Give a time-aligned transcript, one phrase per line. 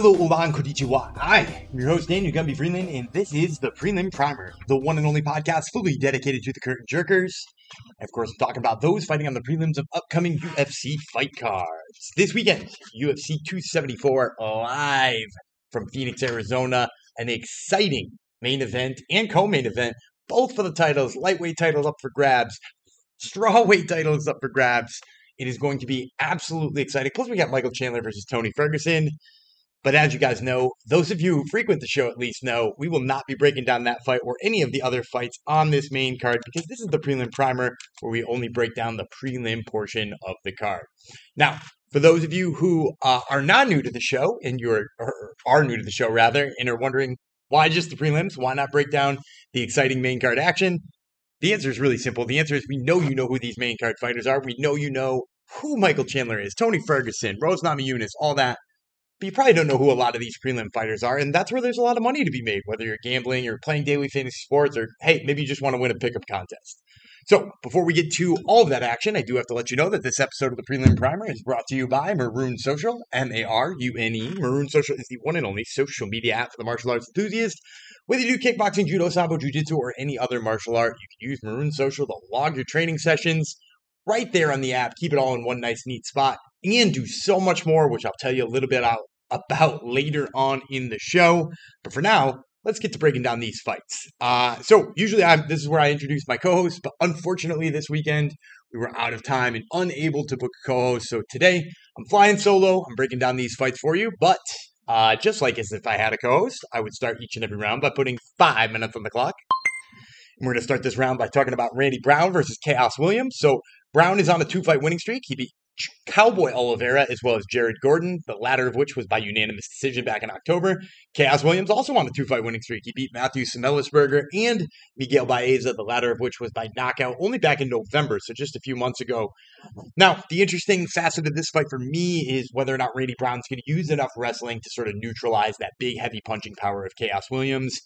[0.00, 1.10] Hello, Olan Konnichiwa.
[1.16, 1.40] I
[1.72, 5.04] am your host, Daniel Gumby Vreeland, and this is the Prelim Primer, the one and
[5.04, 7.32] only podcast fully dedicated to the curtain jerkers.
[7.98, 11.32] And Of course, I'm talking about those fighting on the prelims of upcoming UFC fight
[11.36, 12.12] cards.
[12.16, 12.68] This weekend,
[13.02, 15.16] UFC 274 live
[15.72, 16.88] from Phoenix, Arizona.
[17.16, 19.96] An exciting main event and co-main event,
[20.28, 21.16] both for the titles.
[21.16, 22.56] Lightweight titles up for grabs.
[23.20, 25.00] Strawweight titles up for grabs.
[25.38, 27.10] It is going to be absolutely exciting.
[27.12, 29.08] Plus, we got Michael Chandler versus Tony Ferguson.
[29.84, 32.74] But as you guys know, those of you who frequent the show at least know,
[32.78, 35.70] we will not be breaking down that fight or any of the other fights on
[35.70, 39.06] this main card because this is the prelim primer where we only break down the
[39.22, 40.84] prelim portion of the card.
[41.36, 41.60] Now,
[41.92, 45.34] for those of you who uh, are not new to the show and you're or
[45.46, 47.16] are new to the show rather and are wondering
[47.48, 49.18] why just the prelims, why not break down
[49.52, 50.80] the exciting main card action?
[51.40, 52.26] The answer is really simple.
[52.26, 54.42] The answer is we know you know who these main card fighters are.
[54.44, 55.22] We know you know
[55.60, 58.58] who Michael Chandler is, Tony Ferguson, Rose Namajunas, all that
[59.18, 61.50] but you probably don't know who a lot of these prelim fighters are, and that's
[61.50, 64.08] where there's a lot of money to be made, whether you're gambling or playing daily
[64.08, 66.82] fantasy sports, or hey, maybe you just want to win a pickup contest.
[67.26, 69.76] So, before we get to all of that action, I do have to let you
[69.76, 73.02] know that this episode of the Prelim Primer is brought to you by Marune Social,
[73.12, 74.34] M A R U N E.
[74.38, 77.58] Marune Social is the one and only social media app for the martial arts enthusiast.
[78.06, 81.42] Whether you do kickboxing, judo, sambo, jiu-jitsu, or any other martial art, you can use
[81.42, 83.56] Marune Social to log your training sessions
[84.06, 84.94] right there on the app.
[84.96, 88.12] Keep it all in one nice, neat spot and do so much more, which I'll
[88.18, 89.00] tell you a little bit about
[89.82, 91.50] later on in the show.
[91.82, 94.06] But for now, let's get to breaking down these fights.
[94.20, 98.32] Uh, so usually I'm, this is where I introduce my co-host, but unfortunately this weekend
[98.72, 101.08] we were out of time and unable to book a co-host.
[101.08, 101.64] So today
[101.96, 102.84] I'm flying solo.
[102.88, 104.38] I'm breaking down these fights for you, but
[104.86, 107.56] uh, just like as if I had a co-host, I would start each and every
[107.56, 109.34] round by putting five minutes on the clock.
[110.38, 113.36] And we're going to start this round by talking about Randy Brown versus Khaos Williams.
[113.38, 113.60] So
[113.92, 115.22] Brown is on a two-fight winning streak.
[115.26, 115.50] He beat
[116.06, 120.04] Cowboy Oliveira as well as Jared Gordon, the latter of which was by unanimous decision
[120.04, 120.80] back in October.
[121.16, 122.82] Khaos Williams also on a two fight winning streak.
[122.84, 124.66] He beat Matthew Semelsberger and
[124.96, 128.56] Miguel Baeza, the latter of which was by knockout only back in November, so just
[128.56, 129.30] a few months ago.
[129.96, 133.46] Now, the interesting facet of this fight for me is whether or not Randy Brown's
[133.48, 136.92] going to use enough wrestling to sort of neutralize that big, heavy punching power of
[137.00, 137.78] Khaos Williams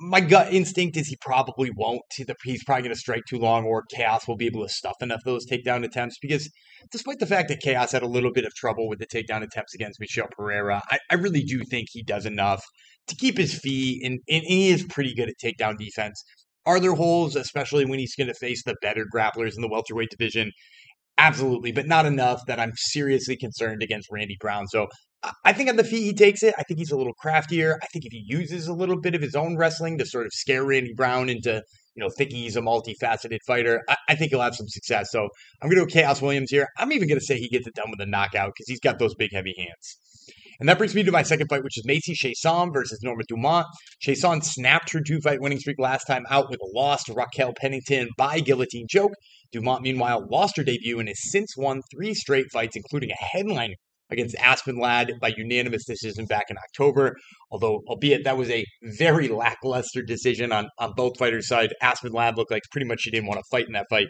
[0.00, 2.02] my gut instinct is he probably won't.
[2.44, 5.20] He's probably going to strike too long, or Khaos will be able to stuff enough
[5.20, 6.18] of those takedown attempts.
[6.20, 6.50] Because
[6.90, 9.74] despite the fact that Khaos had a little bit of trouble with the takedown attempts
[9.74, 12.64] against Michel Pereira, I, I really do think he does enough
[13.08, 16.22] to keep his feet, and, and he is pretty good at takedown defense.
[16.66, 20.10] Are there holes, especially when he's going to face the better grapplers in the welterweight
[20.10, 20.52] division?
[21.16, 24.66] Absolutely, but not enough that I'm seriously concerned against Randy Brown.
[24.68, 24.86] So
[25.44, 26.54] I think on the feet he takes it.
[26.58, 27.78] I think he's a little craftier.
[27.82, 30.32] I think if he uses a little bit of his own wrestling to sort of
[30.32, 31.60] scare Randy Brown into,
[31.96, 35.08] you know, thinking he's a multifaceted fighter, I, I think he'll have some success.
[35.10, 35.28] So
[35.60, 36.68] I'm going to go Khaos Williams here.
[36.78, 39.00] I'm even going to say he gets it done with a knockout because he's got
[39.00, 39.98] those big, heavy hands.
[40.60, 43.66] And that brings me to my second fight, which is Macy Chiasson versus Norma Dumont.
[44.04, 47.52] Chiasson snapped her two fight winning streak last time out with a loss to Raquel
[47.56, 49.12] Pennington by guillotine choke.
[49.52, 53.74] Dumont, meanwhile, lost her debut and has since won three straight fights, including a headliner
[54.10, 57.16] against Aspen Ladd by unanimous decision back in October.
[57.50, 62.36] Although, albeit that was a very lackluster decision on, on both fighters' side, Aspen Ladd
[62.36, 64.08] looked like pretty much she didn't want to fight in that fight.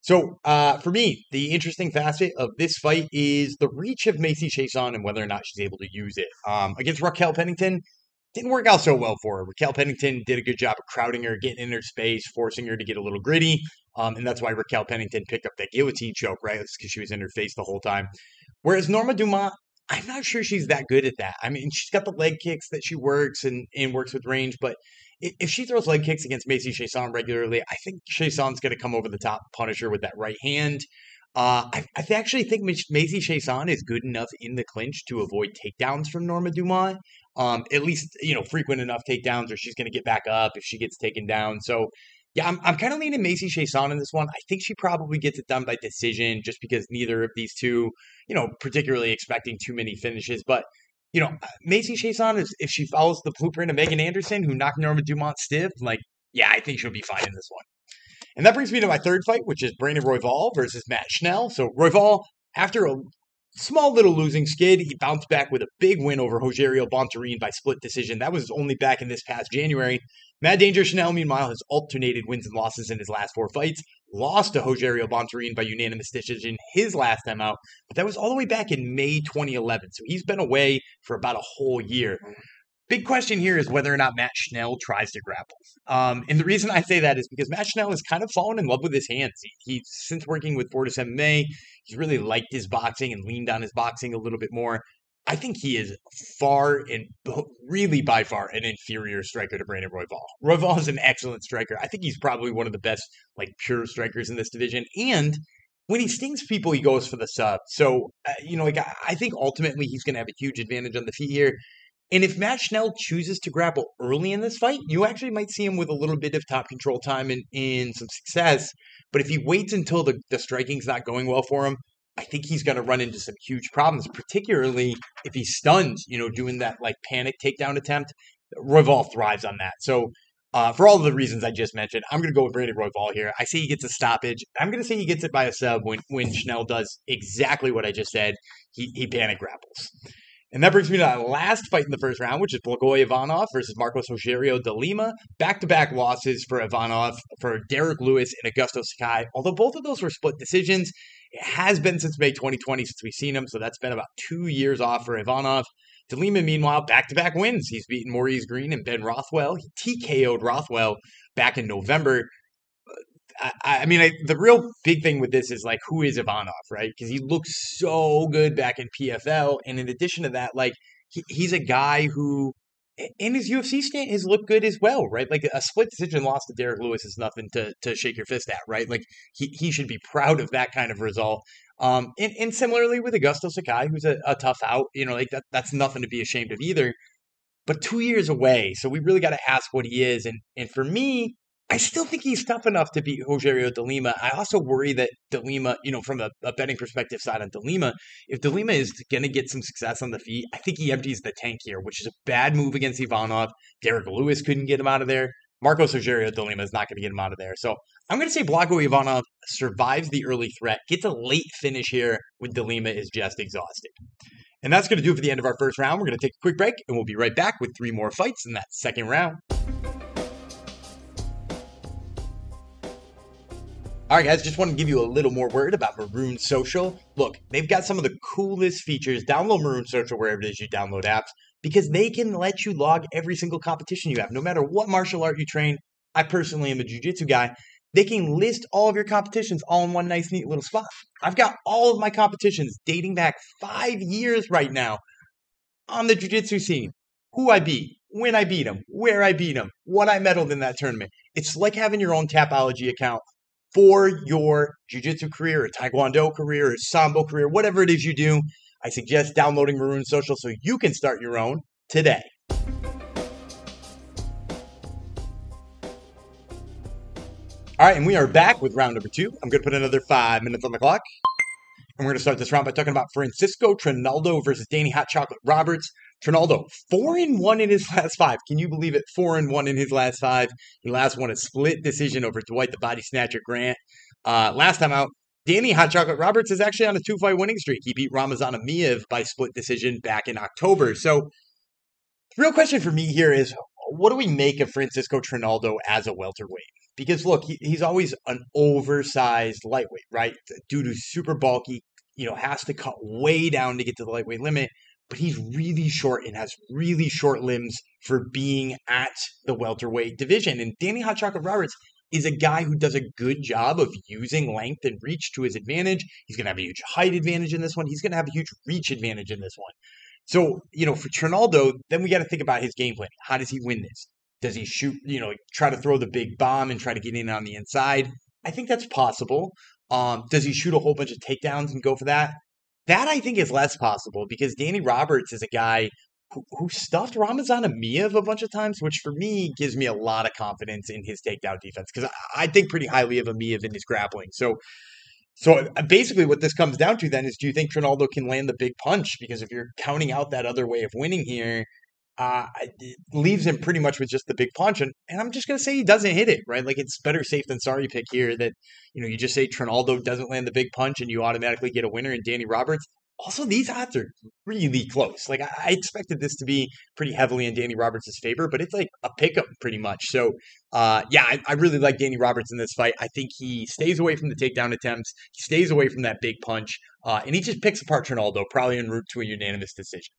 [0.00, 4.50] So, uh, for me, the interesting facet of this fight is the reach of Macy
[4.50, 6.28] Chiasson and whether or not she's able to use it.
[6.46, 7.80] Um, against Raquel Pennington,
[8.34, 9.44] didn't work out so well for her.
[9.44, 12.76] Raquel Pennington did a good job of crowding her, getting in her space, forcing her
[12.76, 13.60] to get a little gritty.
[13.96, 16.60] Um, and that's why Raquel Pennington picked up that guillotine choke, right?
[16.60, 18.08] It's because she was in her face the whole time.
[18.64, 19.52] Whereas Norma Dumont,
[19.90, 21.34] I'm not sure she's that good at that.
[21.42, 24.56] I mean, she's got the leg kicks that she works and, and works with range,
[24.58, 24.76] but
[25.20, 28.94] if she throws leg kicks against Macy Chiasson regularly, I think Chiasson's going to come
[28.94, 30.80] over the top, punish her with that right hand.
[31.34, 35.50] Uh, I, I, actually think Macy Chiasson is good enough in the clinch to avoid
[35.54, 36.98] takedowns from Norma Dumont.
[37.36, 40.52] Um, at least you know frequent enough takedowns, or she's going to get back up
[40.54, 41.60] if she gets taken down.
[41.60, 41.88] So
[42.34, 44.28] yeah, I'm, I'm kind of leaning Macy Chiasson in this one.
[44.28, 47.90] I think she probably gets it done by decision just because neither of these two,
[48.28, 50.42] you know, particularly expecting too many finishes.
[50.46, 50.64] But,
[51.12, 54.78] you know, Macy Chiasson, is, if she follows the blueprint of Megan Anderson, who knocked
[54.78, 56.00] Norma Dumont stiff, like,
[56.32, 57.64] yeah, I think she'll be fine in this one.
[58.36, 61.50] And that brings me to my third fight, which is Brandon Royval versus Matt Schnell.
[61.50, 62.24] So Royval,
[62.56, 62.96] after a
[63.56, 64.80] small little losing skid.
[64.80, 68.18] He bounced back with a big win over Rogerio Bontorin by split decision.
[68.18, 70.00] That was only back in this past January.
[70.42, 73.82] Matt Danger Schnell, meanwhile, has alternated wins and losses in his last four fights.
[74.12, 77.56] Lost to Rogerio Bontorin by unanimous decision his last time out,
[77.88, 79.90] but that was all the way back in May 2011.
[79.92, 82.18] So he's been away for about a whole year.
[82.88, 85.56] Big question here is whether or not Matt Schnell tries to grapple.
[85.86, 88.58] Um, and the reason I say that is because Matt Schnell has kind of fallen
[88.58, 89.32] in love with his hands.
[89.42, 91.46] He, he's since working with Fortis MMA,
[91.84, 94.82] he's really liked his boxing and leaned on his boxing a little bit more.
[95.26, 95.96] I think he is
[96.38, 97.06] far and
[97.66, 100.20] really by far an inferior striker to Brandon Royval.
[100.44, 101.78] Royval is an excellent striker.
[101.80, 103.02] I think he's probably one of the best
[103.38, 104.84] like pure strikers in this division.
[104.98, 105.38] And
[105.86, 107.60] when he stings people, he goes for the sub.
[107.68, 110.96] So uh, you know, like I think ultimately he's going to have a huge advantage
[110.96, 111.54] on the feet here.
[112.12, 115.64] And if Matt Schnell chooses to grapple early in this fight, you actually might see
[115.64, 118.70] him with a little bit of top control time and, and some success.
[119.10, 121.78] But if he waits until the, the striking's not going well for him,
[122.16, 124.94] I think he's going to run into some huge problems, particularly
[125.24, 128.12] if he's stunned, you know, doing that like panic takedown attempt.
[128.56, 129.72] Royval thrives on that.
[129.80, 130.12] So,
[130.52, 132.76] uh, for all of the reasons I just mentioned, I'm going to go with Brandon
[132.76, 133.32] Royval here.
[133.40, 134.44] I say he gets a stoppage.
[134.60, 137.72] I'm going to say he gets it by a sub when, when Schnell does exactly
[137.72, 138.36] what I just said.
[138.70, 139.90] He, he panic grapples.
[140.52, 143.00] And that brings me to that last fight in the first round, which is Blagoy
[143.00, 145.12] Ivanov versus Marcos Rogerio de Lima.
[145.40, 149.26] Back to back losses for Ivanov, for Derrick Lewis, and Augusto Sakai.
[149.34, 150.92] Although both of those were split decisions,
[151.38, 153.46] has been since May 2020 since we've seen him.
[153.48, 155.64] So that's been about two years off for Ivanov.
[156.08, 157.68] De Lima, meanwhile, back to back wins.
[157.68, 159.56] He's beaten Maurice Greene and Ben Rothwell.
[159.56, 160.96] He TKO'd Rothwell
[161.34, 162.28] back in November.
[163.40, 166.52] I, I mean, I, the real big thing with this is like, who is Ivanov,
[166.70, 166.90] right?
[166.96, 170.74] Because he looks so good back in PFL, and in addition to that, like
[171.08, 172.52] he, he's a guy who,
[173.18, 175.30] in his UFC stand, has looked good as well, right?
[175.30, 178.48] Like a split decision loss to Derrick Lewis is nothing to to shake your fist
[178.48, 178.88] at, right?
[178.88, 179.04] Like
[179.34, 181.42] he he should be proud of that kind of result.
[181.80, 185.30] Um, and, and similarly with Augusto Sakai, who's a, a tough out, you know, like
[185.30, 186.94] that that's nothing to be ashamed of either.
[187.66, 190.26] But two years away, so we really got to ask what he is.
[190.26, 191.34] And and for me,
[191.74, 194.14] I still think he's tough enough to beat Rogerio de Lima.
[194.22, 197.48] I also worry that de Lima, you know, from a, a betting perspective side on
[197.48, 197.94] de Lima,
[198.28, 200.92] if de Lima is going to get some success on the feet, I think he
[200.92, 203.50] empties the tank here, which is a bad move against Ivanov.
[203.82, 205.32] Derrick Lewis couldn't get him out of there.
[205.62, 207.54] Marcos Rogerio de Lima is not going to get him out of there.
[207.56, 207.74] So
[208.08, 212.20] I'm going to say Blago Ivanov survives the early threat, gets a late finish here
[212.38, 213.90] when de Lima is just exhausted.
[214.62, 216.00] And that's going to do it for the end of our first round.
[216.00, 218.12] We're going to take a quick break, and we'll be right back with three more
[218.12, 219.38] fights in that second round.
[224.10, 227.00] All right, guys, just want to give you a little more word about Marune Social.
[227.16, 229.24] Look, they've got some of the coolest features.
[229.24, 231.28] Download Marune Social wherever it is you download apps
[231.62, 235.24] because they can let you log every single competition you have, no matter what martial
[235.24, 235.78] art you train.
[236.14, 237.54] I personally am a jiu-jitsu guy.
[237.94, 240.84] They can list all of your competitions all in one nice, neat little spot.
[241.22, 244.98] I've got all of my competitions dating back five years right now
[245.88, 246.90] on the jiu-jitsu scene.
[247.32, 250.58] Who I beat, when I beat them, where I beat them, what I medaled in
[250.58, 251.10] that tournament.
[251.34, 253.22] It's like having your own Tapology account
[253.74, 258.40] for your jiu-jitsu career or taekwondo career or sambo career, whatever it is you do,
[258.84, 262.22] I suggest downloading Marune Social so you can start your own today.
[267.76, 269.32] All right, and we are back with round number two.
[269.42, 271.02] I'm going to put another five minutes on the clock.
[271.98, 275.08] And we're going to start this round by talking about Francisco Trinaldo versus Danny Hot
[275.08, 275.90] Chocolate Roberts.
[276.24, 278.38] Trinaldo, four and one in his last five.
[278.48, 279.04] Can you believe it?
[279.14, 280.48] Four and one in his last five.
[280.80, 283.76] He last won a split decision over Dwight the Body Snatcher Grant.
[284.24, 285.08] Uh, last time out,
[285.46, 287.80] Danny Hot Chocolate Roberts is actually on a two fight winning streak.
[287.82, 290.94] He beat Ramazan Emeev by split decision back in October.
[290.94, 291.28] So,
[292.36, 293.54] the real question for me here is
[293.90, 296.64] what do we make of Francisco Trinaldo as a welterweight?
[296.96, 300.34] Because look, he, he's always an oversized lightweight, right?
[300.70, 301.82] Dude who's super bulky,
[302.16, 304.70] you know, has to cut way down to get to the lightweight limit
[305.08, 310.60] but he's really short and has really short limbs for being at the welterweight division.
[310.60, 311.74] And Danny Hot Chocolate Roberts
[312.12, 315.56] is a guy who does a good job of using length and reach to his
[315.56, 316.04] advantage.
[316.26, 317.86] He's going to have a huge height advantage in this one.
[317.86, 319.72] He's going to have a huge reach advantage in this one.
[320.26, 323.08] So, you know, for Trinaldo, then we got to think about his game plan.
[323.22, 324.06] How does he win this?
[324.40, 327.14] Does he shoot, you know, try to throw the big bomb and try to get
[327.14, 328.10] in on the inside?
[328.44, 329.52] I think that's possible.
[329.90, 332.32] Um, does he shoot a whole bunch of takedowns and go for that?
[332.86, 335.90] That I think is less possible because Danny Roberts is a guy
[336.32, 339.94] who, who stuffed Ramazan Emeev a bunch of times, which for me gives me a
[339.94, 343.64] lot of confidence in his takedown defense because I, I, think pretty highly of Emeev
[343.64, 344.28] in his grappling.
[344.32, 344.56] So,
[345.34, 348.28] so uh, basically, what this comes down to then is, do you think Trinaldo can
[348.28, 349.16] land the big punch?
[349.20, 351.64] Because if you're counting out that other way of winning here,
[352.18, 352.46] uh,
[353.12, 354.80] leaves him pretty much with just the big punch.
[354.80, 356.64] And, and I'm just going to say he doesn't hit it, right?
[356.64, 358.52] Like it's better safe than sorry pick here that,
[358.94, 361.84] you know, you just say Trinaldo doesn't land the big punch and you automatically get
[361.84, 362.86] a winner in Danny Roberts.
[363.20, 364.06] Also, these odds are
[364.44, 365.28] really close.
[365.28, 368.88] Like I expected this to be pretty heavily in Danny Roberts' favor, but it's like
[369.04, 370.00] a pickup pretty much.
[370.06, 370.32] So,
[370.72, 372.94] uh, yeah, I, I, really like Danny Roberts in this fight.
[372.98, 375.12] I think he stays away from the takedown attempts.
[375.32, 378.78] He stays away from that big punch, uh, and he just picks apart Trinaldo, probably
[378.78, 380.12] en route to a unanimous decision.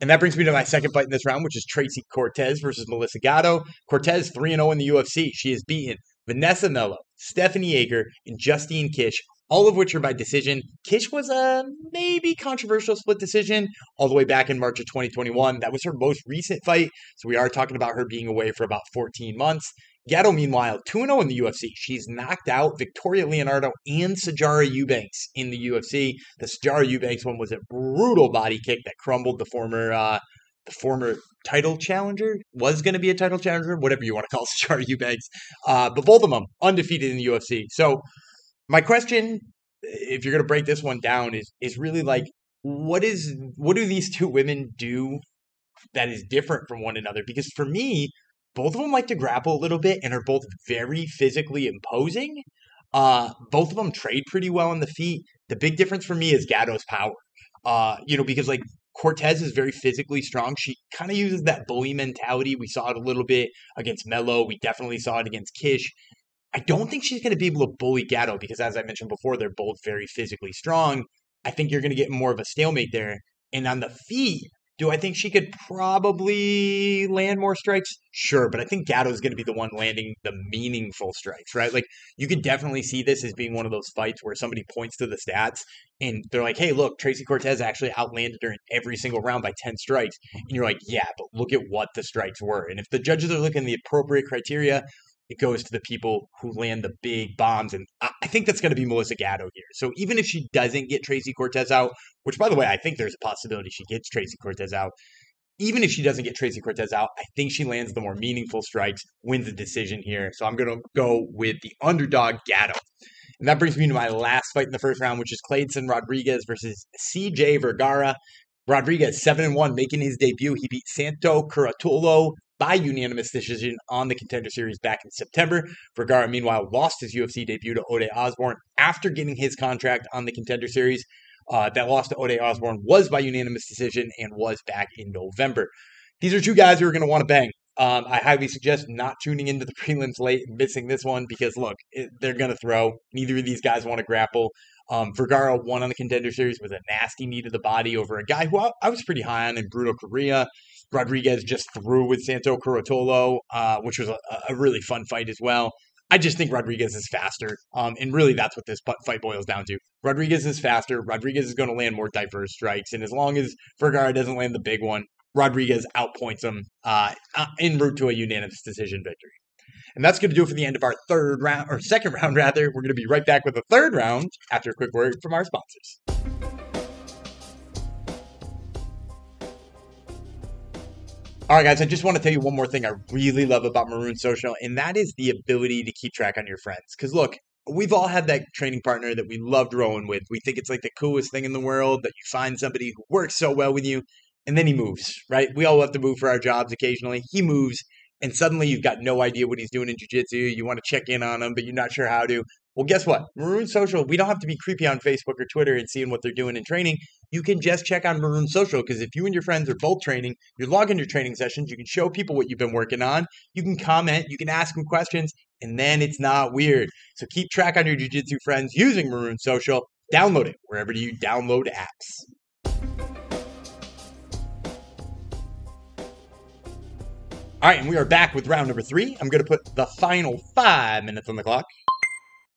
[0.00, 2.60] And that brings me to my second fight in this round, which is Tracy Cortez
[2.60, 3.64] versus Melissa Gatto.
[3.88, 5.30] Cortez 3 0 in the UFC.
[5.34, 10.12] She has beaten Vanessa Melo, Stephanie Egger, and Justine Kish, all of which are by
[10.12, 10.62] decision.
[10.84, 15.60] Kish was a maybe controversial split decision all the way back in March of 2021.
[15.60, 16.90] That was her most recent fight.
[17.16, 19.70] So we are talking about her being away for about 14 months.
[20.08, 21.68] Gatto, meanwhile, 2 0 in the UFC.
[21.74, 26.14] She's knocked out Victoria Leonardo and Sijara Eubanks in the UFC.
[26.38, 30.18] The Sijara Eubanks one was a brutal body kick that crumbled the former uh,
[30.66, 34.36] the former title challenger, was going to be a title challenger, whatever you want to
[34.36, 35.28] call Sijara Eubanks.
[35.66, 37.64] Uh, but both of them undefeated in the UFC.
[37.70, 38.00] So
[38.68, 39.40] my question,
[39.82, 42.24] if you're going to break this one down, is is really like,
[42.62, 45.18] what is what do these two women do
[45.94, 47.22] that is different from one another?
[47.26, 48.10] Because for me,
[48.54, 52.42] both of them like to grapple a little bit and are both very physically imposing.
[52.92, 55.24] Uh, both of them trade pretty well on the feet.
[55.48, 57.14] The big difference for me is Gatto's power.
[57.64, 58.62] Uh, you know, because like
[58.96, 60.56] Cortez is very physically strong.
[60.58, 62.56] She kind of uses that bully mentality.
[62.56, 64.44] We saw it a little bit against Melo.
[64.44, 65.92] We definitely saw it against Kish.
[66.52, 69.08] I don't think she's going to be able to bully Gatto because, as I mentioned
[69.08, 71.04] before, they're both very physically strong.
[71.44, 73.20] I think you're going to get more of a stalemate there.
[73.52, 74.50] And on the feet,
[74.80, 77.90] do I think she could probably land more strikes?
[78.12, 81.54] Sure, but I think Gatto is going to be the one landing the meaningful strikes,
[81.54, 81.72] right?
[81.72, 81.84] Like
[82.16, 85.06] you could definitely see this as being one of those fights where somebody points to
[85.06, 85.60] the stats
[86.00, 89.52] and they're like, "Hey, look, Tracy Cortez actually outlanded her in every single round by
[89.58, 92.86] 10 strikes." And you're like, "Yeah, but look at what the strikes were." And if
[92.90, 94.82] the judges are looking at the appropriate criteria,
[95.30, 97.72] it goes to the people who land the big bombs.
[97.72, 99.64] And I think that's going to be Melissa Gatto here.
[99.72, 101.92] So even if she doesn't get Tracy Cortez out,
[102.24, 104.90] which by the way, I think there's a possibility she gets Tracy Cortez out,
[105.60, 108.60] even if she doesn't get Tracy Cortez out, I think she lands the more meaningful
[108.62, 110.32] strikes, wins the decision here.
[110.34, 112.78] So I'm going to go with the underdog Gatto.
[113.38, 115.88] And that brings me to my last fight in the first round, which is Kleydson
[115.88, 118.16] Rodrigues versus CJ Vergara.
[118.66, 120.54] Rodrigues, 7 and 1, making his debut.
[120.54, 125.66] He beat Santo Curatolo by unanimous decision on the Contender Series back in September.
[125.96, 130.32] Vergara, meanwhile, lost his UFC debut to Ode Osborne after getting his contract on the
[130.32, 131.04] Contender Series.
[131.50, 135.68] Uh, that loss to Ode Osborne was by unanimous decision and was back in November.
[136.20, 137.50] These are two guys who are going to want to bang.
[137.78, 141.56] Um, I highly suggest not tuning into the prelims late and missing this one because
[141.56, 142.92] look, it, they're going to throw.
[143.14, 144.50] Neither of these guys want to grapple.
[144.90, 148.18] Um, Vergara won on the contender series with a nasty knee to the body over
[148.18, 150.46] a guy who I, I was pretty high on in Bruno Carrillo.
[150.92, 154.18] Rodrigues just threw with Santo Curatolo, uh, which was a,
[154.48, 155.70] a, really fun fight as well.
[156.10, 157.56] I just think Rodrigues is faster.
[157.74, 159.78] Um, and really, that's what this fight boils down to.
[160.02, 161.00] Rodrigues is faster.
[161.00, 162.92] Rodrigues is going to land more diverse strikes.
[162.92, 165.04] And as long as Vergara doesn't land the big one,
[165.34, 169.30] Rodrigues outpoints him uh, uh en route to a unanimous decision victory.
[169.94, 172.12] And that's going to do it for the end of our third round, or second
[172.22, 172.66] round, rather.
[172.66, 175.32] We're going to be right back with the third round after a quick word from
[175.32, 176.00] our sponsors.
[181.50, 183.64] All right, guys, I just want to tell you one more thing I really love
[183.64, 186.94] about Marune Social, and that is the ability to keep track on your friends.
[186.96, 187.36] Because look,
[187.68, 190.22] we've all had that training partner that we loved rowing with.
[190.30, 193.02] We think it's like the coolest thing in the world that you find somebody who
[193.08, 194.02] works so well with you,
[194.46, 195.48] and then he moves, right?
[195.56, 197.24] We all have to move for our jobs occasionally.
[197.32, 197.82] He moves,
[198.22, 200.36] and suddenly you've got no idea what he's doing in jiu-jitsu.
[200.36, 202.44] You want to check in on him, but you're not sure how to.
[202.80, 203.26] Well, guess what?
[203.36, 206.22] Marune Social, we don't have to be creepy on Facebook or Twitter and seeing what
[206.22, 206.96] they're doing in training.
[207.30, 210.00] You can just check on Marune Social because if you and your friends are both
[210.00, 213.02] training, you log in your training sessions, you can show people what you've been working
[213.02, 216.88] on, you can comment, you can ask them questions, and then it's not weird.
[217.16, 219.86] So keep track on your jiu-jitsu friends using Marune Social.
[220.10, 222.24] Download it wherever you download apps.
[227.62, 229.18] All right, and we are back with round number three.
[229.20, 231.66] I'm going to put the final five minutes on the clock.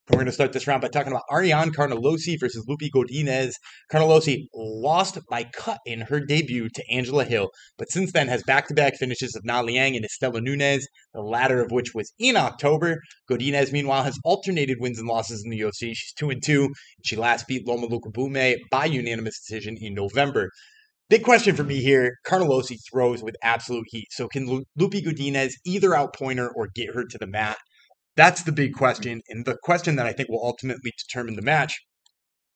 [0.09, 3.53] We're going to start this round by talking about Ariane Carnelossi versus Loopy Godinez.
[3.89, 8.97] Carnelossi lost by cut in her debut to Angela Hill, but since then has back-to-back
[8.97, 12.99] finishes of Na Liang and Istela Nunes, the latter of which was in October.
[13.31, 15.93] Godinez, meanwhile, has alternated wins and losses in the UFC.
[15.95, 16.73] She's 2 and 2.
[17.05, 20.49] She last beat Loma Lookboonmee by unanimous decision in November.
[21.09, 22.15] Big question for me here.
[22.27, 24.07] Carnelossi throws with absolute heat.
[24.11, 27.57] So can Loopy Godinez either outpoint her or get her to the mat?
[28.15, 31.79] That's the big question, and the question that I think will ultimately determine the match.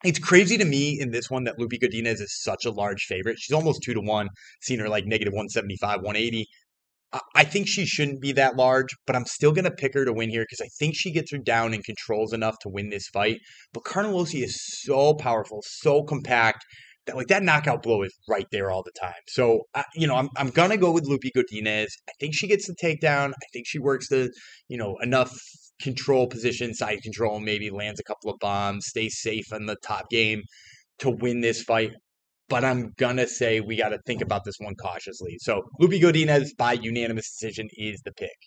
[0.03, 3.39] It's crazy to me in this one that Loopy Godinez is such a large favorite.
[3.39, 4.29] She's almost two to one,
[4.61, 6.45] seen her like negative 175, 180.
[7.33, 10.13] I think she shouldn't be that large, but I'm still going to pick her to
[10.13, 13.07] win here because I think she gets her down and controls enough to win this
[13.07, 13.39] fight.
[13.73, 16.65] But Carnelossi is so powerful, so compact
[17.07, 19.21] that like that knockout blow is right there all the time.
[19.27, 21.87] So uh, you know, I'm I'm gonna go with Loopy Godinez.
[22.07, 23.31] I think she gets the takedown.
[23.31, 24.31] I think she works the
[24.67, 25.33] you know enough
[25.81, 30.09] control position, side control, maybe lands a couple of bombs, stays safe in the top
[30.09, 30.41] game
[30.99, 31.91] to win this fight.
[32.49, 35.37] But I'm gonna say we got to think about this one cautiously.
[35.39, 38.37] So Loopy Godinez by unanimous decision is the pick.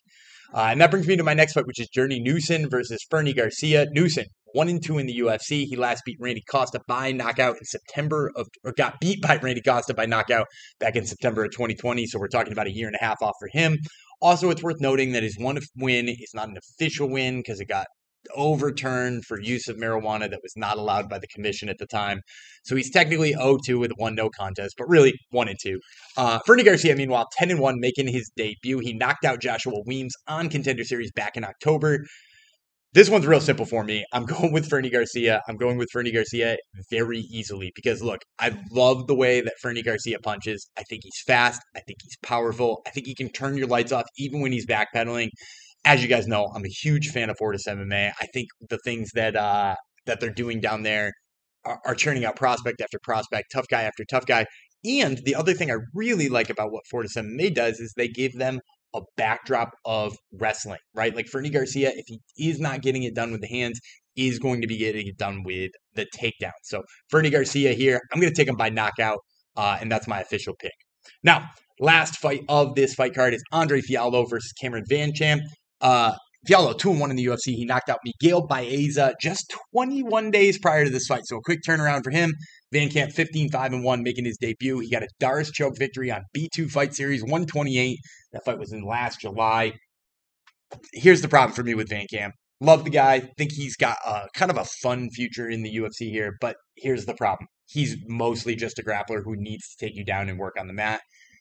[0.52, 3.32] Uh, and that brings me to my next fight, which is Journey Newson versus Fernie
[3.32, 3.86] Garcia.
[3.92, 5.64] Newson, one and two in the UFC.
[5.64, 9.62] He last beat Randy Costa by knockout in September of, or got beat by Randy
[9.62, 10.46] Costa by knockout
[10.80, 12.04] back in September of 2020.
[12.06, 13.78] So we're talking about a year and a half off for him.
[14.20, 17.66] Also, it's worth noting that his one win is not an official win because it
[17.66, 17.86] got
[18.34, 22.20] overturned for use of marijuana that was not allowed by the commission at the time.
[22.64, 25.80] So he's technically 0-2 with one no contest, but really 1 and 2.
[26.16, 28.78] Uh, Fernie Garcia, meanwhile, 10 and 1, making his debut.
[28.78, 32.04] He knocked out Joshua Weems on Contender Series back in October.
[32.92, 34.04] This one's real simple for me.
[34.12, 35.42] I'm going with Fernie Garcia.
[35.48, 36.56] I'm going with Fernie Garcia
[36.90, 40.68] very easily because look, I love the way that Fernie Garcia punches.
[40.76, 41.62] I think he's fast.
[41.76, 42.82] I think he's powerful.
[42.86, 45.28] I think he can turn your lights off even when he's backpedaling
[45.84, 48.12] as you guys know, I'm a huge fan of Fortis MMA.
[48.20, 51.12] I think the things that uh, that they're doing down there
[51.64, 54.46] are, are churning out prospect after prospect, tough guy after tough guy.
[54.84, 58.32] And the other thing I really like about what Fortis MMA does is they give
[58.38, 58.60] them
[58.94, 61.14] a backdrop of wrestling, right?
[61.14, 63.78] Like Fernie Garcia, if he is not getting it done with the hands,
[64.16, 66.52] is going to be getting it done with the takedown.
[66.64, 69.18] So Fernie Garcia here, I'm going to take him by knockout,
[69.56, 70.72] uh, and that's my official pick.
[71.22, 75.42] Now, last fight of this fight card is Andre Fialho versus Cameron Van Camp.
[75.80, 76.14] Uh,
[76.48, 77.54] Fialho, 2 1 in the UFC.
[77.54, 81.26] He knocked out Miguel Baeza just 21 days prior to this fight.
[81.26, 82.32] So a quick turnaround for him.
[82.72, 84.78] Van Camp 15 5 and 1 making his debut.
[84.78, 87.98] He got a D'Arce choke victory on B2 Fight Series 128.
[88.32, 89.72] That fight was in last July.
[90.94, 92.34] Here's the problem for me with Van Camp.
[92.60, 93.20] Love the guy.
[93.36, 97.06] Think he's got a, kind of a fun future in the UFC here, but here's
[97.06, 97.48] the problem.
[97.66, 100.72] He's mostly just a grappler who needs to take you down and work on the
[100.72, 101.00] mat.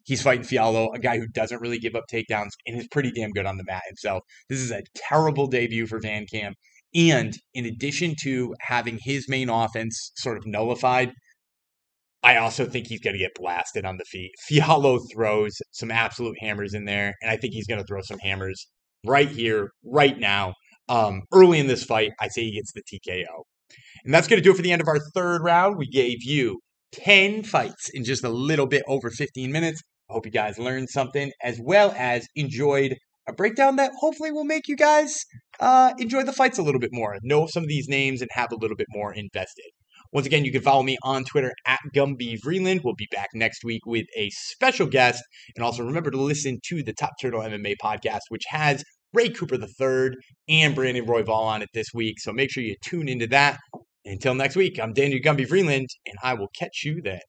[0.09, 3.29] He's fighting Fialho, a guy who doesn't really give up takedowns and is pretty damn
[3.29, 4.23] good on the mat himself.
[4.49, 6.55] This is a terrible debut for Van Camp.
[6.95, 11.11] And in addition to having his main offense sort of nullified,
[12.23, 14.31] I also think he's going to get blasted on the feet.
[14.51, 18.17] Fialho throws some absolute hammers in there, and I think he's going to throw some
[18.17, 18.65] hammers
[19.05, 20.55] right here, right now.
[20.89, 23.43] Um, early in this fight, I say he gets the TKO.
[24.05, 25.77] And that's going to do it for the end of our third round.
[25.77, 26.61] We gave you
[26.93, 29.83] 10 fights in just a little bit over 15 minutes.
[30.09, 34.45] I hope you guys learned something as well as enjoyed a breakdown that hopefully will
[34.45, 35.23] make you guys
[35.59, 38.51] uh, enjoy the fights a little bit more, know some of these names, and have
[38.51, 39.65] a little bit more invested.
[40.11, 42.83] Once again, you can follow me on Twitter at Gumby Vreeland.
[42.83, 45.21] We'll be back next week with a special guest.
[45.55, 49.55] And also remember to listen to the Top Turtle MMA podcast, which has Ray Cooper
[49.55, 50.15] III
[50.47, 52.19] and Brandon Royval on it this week.
[52.19, 53.59] So make sure you tune into that.
[54.03, 57.19] Until next week, I'm Daniel Gumby Vreeland, and I will catch you then.